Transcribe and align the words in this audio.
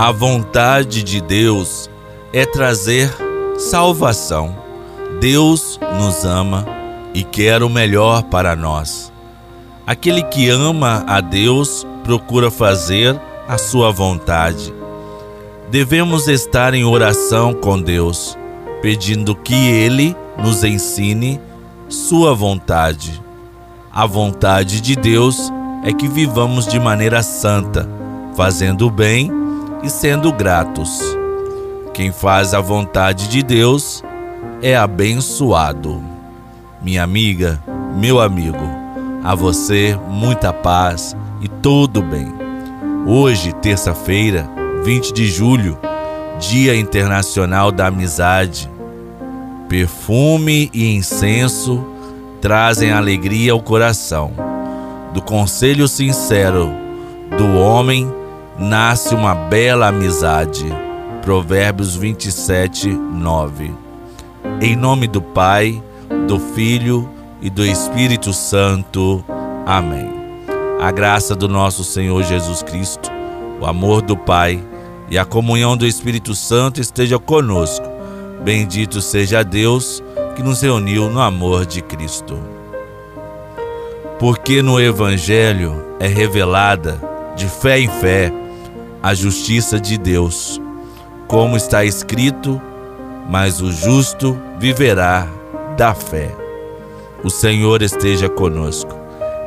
A 0.00 0.12
vontade 0.12 1.02
de 1.02 1.20
Deus 1.20 1.90
é 2.32 2.46
trazer 2.46 3.14
salvação. 3.58 4.56
Deus 5.20 5.78
nos 5.98 6.24
ama 6.24 6.66
e 7.12 7.22
quer 7.22 7.62
o 7.62 7.68
melhor 7.68 8.22
para 8.22 8.56
nós. 8.56 9.12
Aquele 9.86 10.22
que 10.22 10.48
ama 10.48 11.04
a 11.06 11.20
Deus 11.20 11.86
procura 12.02 12.50
fazer 12.50 13.14
a 13.46 13.58
sua 13.58 13.92
vontade. 13.92 14.72
Devemos 15.70 16.28
estar 16.28 16.72
em 16.72 16.82
oração 16.82 17.52
com 17.52 17.78
Deus, 17.78 18.38
pedindo 18.80 19.34
que 19.34 19.68
Ele 19.68 20.16
nos 20.42 20.64
ensine 20.64 21.38
sua 21.90 22.34
vontade. 22.34 23.22
A 23.92 24.06
vontade 24.06 24.80
de 24.80 24.96
Deus 24.96 25.52
é 25.84 25.92
que 25.92 26.08
vivamos 26.08 26.66
de 26.66 26.80
maneira 26.80 27.22
santa, 27.22 27.86
fazendo 28.34 28.86
o 28.86 28.90
bem 28.90 29.39
e 29.82 29.90
sendo 29.90 30.32
gratos. 30.32 31.00
Quem 31.92 32.12
faz 32.12 32.54
a 32.54 32.60
vontade 32.60 33.28
de 33.28 33.42
Deus 33.42 34.02
é 34.62 34.76
abençoado. 34.76 36.02
Minha 36.82 37.02
amiga, 37.02 37.62
meu 37.96 38.20
amigo, 38.20 38.58
a 39.22 39.34
você 39.34 39.98
muita 40.08 40.52
paz 40.52 41.16
e 41.40 41.48
todo 41.48 42.02
bem. 42.02 42.32
Hoje, 43.06 43.52
terça-feira, 43.52 44.48
20 44.84 45.12
de 45.12 45.26
julho, 45.26 45.78
Dia 46.38 46.76
Internacional 46.76 47.70
da 47.70 47.86
Amizade. 47.86 48.70
Perfume 49.68 50.70
e 50.72 50.94
incenso 50.94 51.84
trazem 52.40 52.92
alegria 52.92 53.52
ao 53.52 53.60
coração. 53.60 54.32
Do 55.12 55.20
conselho 55.20 55.86
sincero 55.86 56.70
do 57.36 57.58
homem 57.58 58.19
nasce 58.60 59.14
uma 59.14 59.34
bela 59.34 59.88
amizade. 59.88 60.66
Provérbios 61.22 61.96
27, 61.96 62.88
9. 62.88 63.74
Em 64.60 64.76
nome 64.76 65.08
do 65.08 65.22
Pai, 65.22 65.82
do 66.28 66.38
Filho 66.38 67.08
e 67.40 67.48
do 67.48 67.64
Espírito 67.64 68.34
Santo. 68.34 69.24
Amém. 69.64 70.10
A 70.78 70.90
graça 70.90 71.34
do 71.34 71.48
nosso 71.48 71.82
Senhor 71.82 72.22
Jesus 72.22 72.62
Cristo, 72.62 73.10
o 73.58 73.66
amor 73.66 74.02
do 74.02 74.16
Pai 74.16 74.62
e 75.08 75.18
a 75.18 75.24
comunhão 75.24 75.74
do 75.74 75.86
Espírito 75.86 76.34
Santo 76.34 76.82
esteja 76.82 77.18
conosco. 77.18 77.86
Bendito 78.44 79.00
seja 79.00 79.42
Deus 79.42 80.02
que 80.36 80.42
nos 80.42 80.60
reuniu 80.60 81.08
no 81.08 81.20
amor 81.20 81.64
de 81.64 81.80
Cristo. 81.80 82.38
Porque 84.18 84.60
no 84.60 84.78
Evangelho 84.78 85.82
é 85.98 86.06
revelada, 86.06 87.00
de 87.36 87.46
fé 87.46 87.80
em 87.80 87.88
fé, 87.88 88.30
a 89.02 89.14
justiça 89.14 89.80
de 89.80 89.96
Deus. 89.96 90.60
Como 91.26 91.56
está 91.56 91.84
escrito, 91.84 92.60
mas 93.28 93.60
o 93.60 93.70
justo 93.70 94.36
viverá 94.58 95.26
da 95.76 95.94
fé. 95.94 96.34
O 97.22 97.30
Senhor 97.30 97.82
esteja 97.82 98.28
conosco, 98.28 98.94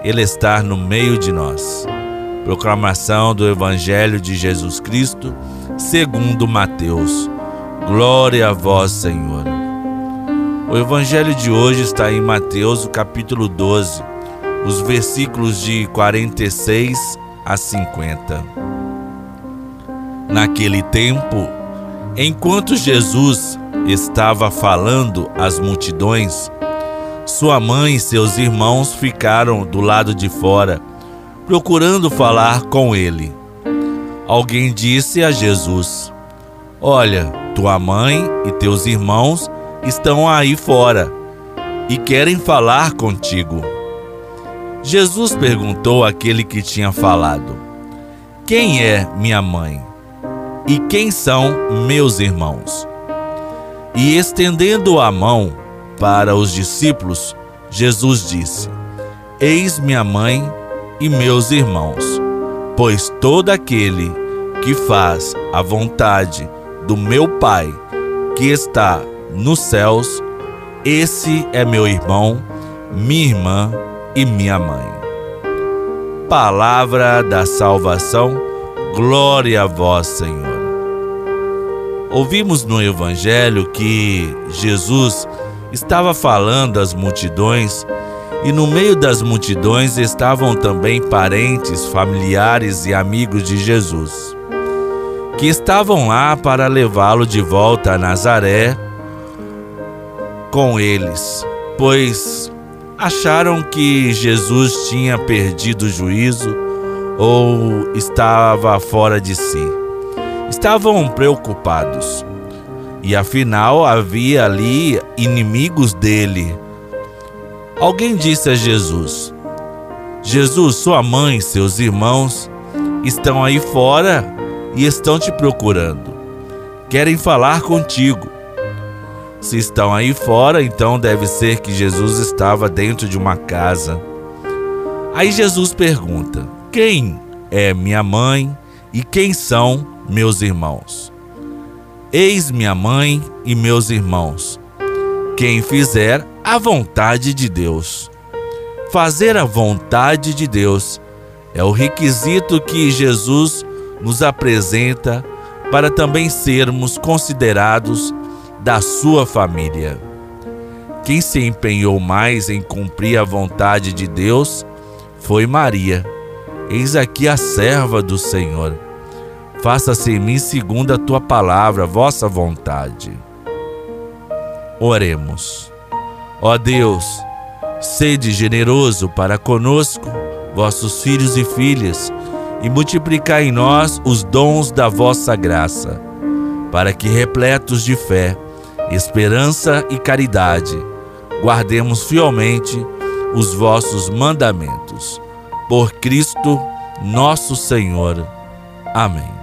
Ele 0.03 0.21
está 0.21 0.63
no 0.63 0.77
meio 0.77 1.17
de 1.17 1.31
nós. 1.31 1.85
Proclamação 2.45 3.33
do 3.33 3.47
Evangelho 3.47 4.19
de 4.19 4.35
Jesus 4.35 4.79
Cristo, 4.79 5.33
segundo 5.77 6.47
Mateus. 6.47 7.29
Glória 7.88 8.49
a 8.49 8.53
vós, 8.53 8.91
Senhor. 8.91 9.43
O 10.69 10.77
Evangelho 10.77 11.35
de 11.35 11.51
hoje 11.51 11.83
está 11.83 12.11
em 12.11 12.21
Mateus, 12.21 12.88
capítulo 12.91 13.47
12, 13.47 14.03
os 14.65 14.81
versículos 14.81 15.61
de 15.61 15.85
46 15.88 16.97
a 17.45 17.55
50. 17.55 18.82
Naquele 20.33 20.81
tempo, 20.81 21.47
enquanto 22.17 22.75
Jesus 22.75 23.59
estava 23.85 24.49
falando 24.49 25.29
às 25.38 25.59
multidões, 25.59 26.51
sua 27.23 27.59
mãe 27.59 27.97
e 27.97 27.99
seus 27.99 28.39
irmãos 28.39 28.95
ficaram 28.95 29.63
do 29.63 29.79
lado 29.79 30.16
de 30.16 30.29
fora, 30.29 30.81
procurando 31.45 32.09
falar 32.09 32.63
com 32.63 32.95
ele. 32.95 33.31
Alguém 34.27 34.73
disse 34.73 35.23
a 35.23 35.29
Jesus: 35.29 36.11
Olha, 36.81 37.25
tua 37.53 37.77
mãe 37.77 38.25
e 38.47 38.51
teus 38.53 38.88
irmãos 38.88 39.51
estão 39.83 40.27
aí 40.27 40.55
fora 40.55 41.13
e 41.88 41.95
querem 41.95 42.38
falar 42.38 42.93
contigo. 42.93 43.61
Jesus 44.81 45.35
perguntou 45.35 46.03
àquele 46.03 46.43
que 46.43 46.63
tinha 46.63 46.91
falado: 46.91 47.55
Quem 48.47 48.81
é 48.83 49.07
minha 49.16 49.39
mãe? 49.39 49.92
E 50.68 50.79
quem 50.90 51.12
são 51.12 51.53
meus 51.88 52.19
irmãos? 52.19 52.88
E 53.94 54.18
estendendo 54.18 55.00
a 55.00 55.12
mão 55.12 55.51
para 56.00 56.35
os 56.35 56.53
discípulos, 56.53 57.35
Jesus 57.69 58.29
disse: 58.29 58.69
Eis 59.40 59.78
minha 59.78 60.03
mãe 60.03 60.41
e 61.00 61.09
meus 61.09 61.52
irmãos, 61.52 62.22
pois 62.78 63.12
todo 63.19 63.50
aquele 63.50 64.12
que 64.62 64.73
faz 64.73 65.34
a 65.52 65.62
vontade 65.62 66.50
do 66.88 66.96
meu 66.96 67.28
Pai 67.40 67.73
que 68.38 68.46
está 68.46 69.02
nos 69.34 69.59
céus, 69.59 70.23
esse 70.85 71.47
é 71.52 71.66
meu 71.66 71.88
irmão, 71.88 72.41
minha 72.91 73.28
irmã 73.28 73.72
e 74.16 74.25
minha 74.25 74.57
mãe. 74.57 74.94
Palavra 76.29 77.22
da 77.22 77.46
salvação, 77.46 78.40
glória 78.96 79.63
a 79.63 79.68
vós, 79.68 80.07
Senhor. 80.07 80.53
Ouvimos 82.13 82.63
no 82.63 82.79
Evangelho 82.79 83.72
que 83.72 84.31
Jesus 84.51 85.28
estava 85.72 86.13
falando 86.13 86.79
às 86.79 86.94
multidões 86.94 87.88
e 88.44 88.51
no 88.51 88.68
meio 88.68 88.96
das 88.96 89.24
multidões 89.24 89.97
estavam 89.97 90.56
também 90.56 91.02
parentes, 91.02 91.88
familiares 91.88 92.85
e 92.85 92.94
amigos 92.94 93.41
de 93.41 93.57
Jesus, 93.57 94.38
que 95.40 95.47
estavam 95.47 96.09
lá 96.09 96.38
para 96.38 96.68
levá-lo 96.68 97.25
de 97.25 97.41
volta 97.41 97.94
a 97.94 97.97
Nazaré 97.97 98.78
com 100.52 100.79
eles, 100.79 101.44
pois 101.79 102.53
acharam 102.96 103.63
que 103.63 104.13
Jesus 104.13 104.88
tinha 104.88 105.18
perdido 105.18 105.85
o 105.85 105.90
juízo 105.90 106.56
ou 107.18 107.91
estava 107.96 108.79
fora 108.79 109.19
de 109.19 109.35
si 109.35 109.82
estavam 110.63 111.09
preocupados. 111.09 112.25
E 113.01 113.18
afinal 113.18 113.85
havia 113.85 114.46
ali 114.46 114.97
inimigos 115.18 115.94
dele. 115.94 116.57
Alguém 117.81 118.16
disse 118.16 118.50
a 118.50 118.56
Jesus: 118.56 119.34
Jesus, 120.22 120.78
sua 120.78 121.03
mãe, 121.03 121.41
seus 121.41 121.79
irmãos 121.79 122.50
estão 123.03 123.44
aí 123.44 123.59
fora 123.59 124.25
e 124.73 124.85
estão 124.85 125.19
te 125.19 125.34
procurando. 125.34 126.13
Querem 126.90 127.18
falar 127.18 127.62
contigo. 127.62 128.29
Se 129.41 129.57
estão 129.57 129.94
aí 129.94 130.13
fora, 130.13 130.63
então 130.63 130.97
deve 130.97 131.28
ser 131.28 131.59
que 131.59 131.73
Jesus 131.73 132.19
estava 132.19 132.69
dentro 132.69 133.09
de 133.09 133.18
uma 133.18 133.35
casa. 133.35 134.00
Aí 135.13 135.29
Jesus 135.29 135.73
pergunta: 135.73 136.47
Quem 136.72 137.19
é 137.52 137.73
minha 137.73 138.02
mãe 138.02 138.57
e 138.94 139.03
quem 139.03 139.34
são 139.34 139.92
meus 140.09 140.41
irmãos. 140.41 141.12
Eis 142.12 142.52
minha 142.52 142.75
mãe 142.75 143.24
e 143.44 143.56
meus 143.56 143.90
irmãos. 143.90 144.59
Quem 145.36 145.62
fizer 145.62 146.25
a 146.44 146.58
vontade 146.58 147.34
de 147.34 147.50
Deus. 147.50 148.12
Fazer 148.91 149.36
a 149.36 149.46
vontade 149.46 150.34
de 150.34 150.47
Deus 150.47 151.02
é 151.56 151.64
o 151.64 151.72
requisito 151.72 152.62
que 152.62 152.91
Jesus 152.91 153.66
nos 154.00 154.22
apresenta 154.22 155.26
para 155.72 155.90
também 155.90 156.29
sermos 156.29 156.97
considerados 156.97 158.14
da 158.59 158.79
sua 158.82 159.26
família. 159.26 159.99
Quem 161.03 161.20
se 161.20 161.40
empenhou 161.40 161.99
mais 161.99 162.49
em 162.49 162.61
cumprir 162.61 163.17
a 163.17 163.23
vontade 163.23 163.91
de 163.91 164.08
Deus 164.08 164.64
foi 165.20 165.47
Maria. 165.47 166.06
Eis 166.70 166.96
aqui 166.96 167.28
a 167.28 167.35
serva 167.35 168.02
do 168.02 168.17
Senhor 168.17 168.78
faça-se 169.63 170.11
em 170.11 170.19
mim 170.19 170.37
segundo 170.37 170.93
a 170.93 170.97
tua 170.97 171.21
palavra, 171.21 171.85
vossa 171.85 172.27
vontade. 172.27 173.17
Oremos. 174.77 175.71
Ó 176.41 176.57
Deus, 176.57 177.05
sede 177.79 178.33
generoso 178.33 179.07
para 179.07 179.37
conosco, 179.37 180.05
vossos 180.53 181.01
filhos 181.01 181.37
e 181.37 181.45
filhas, 181.45 182.11
e 182.61 182.69
multiplicai 182.69 183.45
em 183.45 183.51
nós 183.53 184.01
os 184.03 184.25
dons 184.25 184.69
da 184.69 184.89
vossa 184.89 185.33
graça, 185.33 186.01
para 186.69 186.91
que, 186.91 187.07
repletos 187.07 187.85
de 187.85 187.95
fé, 187.95 188.35
esperança 188.91 189.85
e 189.89 189.97
caridade, 189.97 190.75
guardemos 191.41 192.03
fielmente 192.03 192.85
os 193.33 193.53
vossos 193.53 194.09
mandamentos. 194.09 195.21
Por 195.69 195.93
Cristo, 195.93 196.59
nosso 197.01 197.55
Senhor. 197.55 198.27
Amém. 198.93 199.42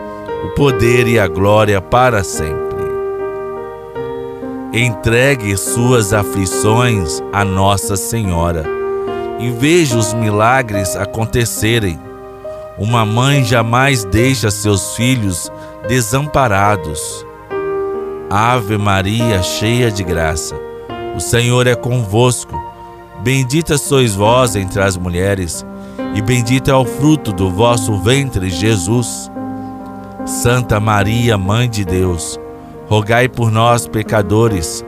o 0.43 0.49
poder 0.49 1.07
e 1.07 1.19
a 1.19 1.27
glória 1.27 1.81
para 1.81 2.23
sempre. 2.23 2.61
Entregue 4.73 5.55
suas 5.57 6.13
aflições 6.13 7.21
a 7.31 7.43
Nossa 7.43 7.95
Senhora 7.95 8.63
e 9.39 9.49
veja 9.51 9.97
os 9.97 10.13
milagres 10.13 10.95
acontecerem. 10.95 11.99
Uma 12.77 13.05
mãe 13.05 13.43
jamais 13.43 14.03
deixa 14.05 14.49
seus 14.49 14.95
filhos 14.95 15.51
desamparados. 15.87 17.25
Ave 18.29 18.77
Maria, 18.77 19.43
cheia 19.43 19.91
de 19.91 20.03
graça, 20.03 20.55
o 21.15 21.19
Senhor 21.19 21.67
é 21.67 21.75
convosco. 21.75 22.57
Bendita 23.21 23.77
sois 23.77 24.15
vós 24.15 24.55
entre 24.55 24.81
as 24.81 24.95
mulheres, 24.95 25.65
e 26.15 26.21
bendito 26.21 26.71
é 26.71 26.75
o 26.75 26.85
fruto 26.85 27.31
do 27.33 27.51
vosso 27.51 27.99
ventre, 27.99 28.49
Jesus. 28.49 29.29
Santa 30.25 30.79
Maria, 30.79 31.37
Mãe 31.37 31.69
de 31.69 31.83
Deus, 31.83 32.39
rogai 32.87 33.27
por 33.27 33.51
nós, 33.51 33.87
pecadores, 33.87 34.85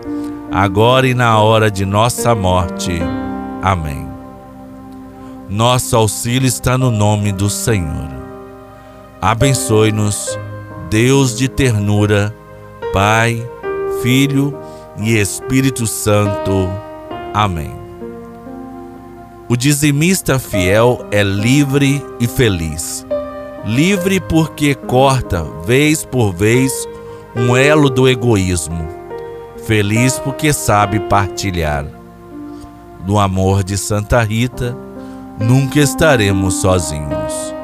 agora 0.51 1.07
e 1.07 1.13
na 1.13 1.39
hora 1.39 1.69
de 1.71 1.85
nossa 1.85 2.35
morte. 2.35 2.99
Amém. 3.61 4.07
Nosso 5.49 5.95
auxílio 5.95 6.47
está 6.47 6.77
no 6.77 6.91
nome 6.91 7.31
do 7.31 7.49
Senhor. 7.49 8.09
Abençoe-nos, 9.21 10.37
Deus 10.89 11.37
de 11.37 11.47
ternura, 11.47 12.35
Pai, 12.91 13.41
Filho 14.01 14.57
e 14.97 15.17
Espírito 15.17 15.87
Santo. 15.87 16.69
Amém. 17.33 17.73
O 19.49 19.55
dizimista 19.55 20.39
fiel 20.39 21.05
é 21.11 21.23
livre 21.23 22.03
e 22.19 22.27
feliz. 22.27 23.05
Livre 23.65 24.19
porque 24.19 24.75
corta, 24.75 25.41
vez 25.65 26.03
por 26.03 26.33
vez, 26.33 26.85
um 27.33 27.55
elo 27.55 27.89
do 27.89 28.09
egoísmo. 28.09 28.85
Feliz 29.65 30.19
porque 30.19 30.51
sabe 30.51 30.99
partilhar. 30.99 31.85
No 33.07 33.17
amor 33.17 33.63
de 33.63 33.77
Santa 33.77 34.21
Rita, 34.21 34.75
nunca 35.39 35.79
estaremos 35.79 36.55
sozinhos. 36.55 37.55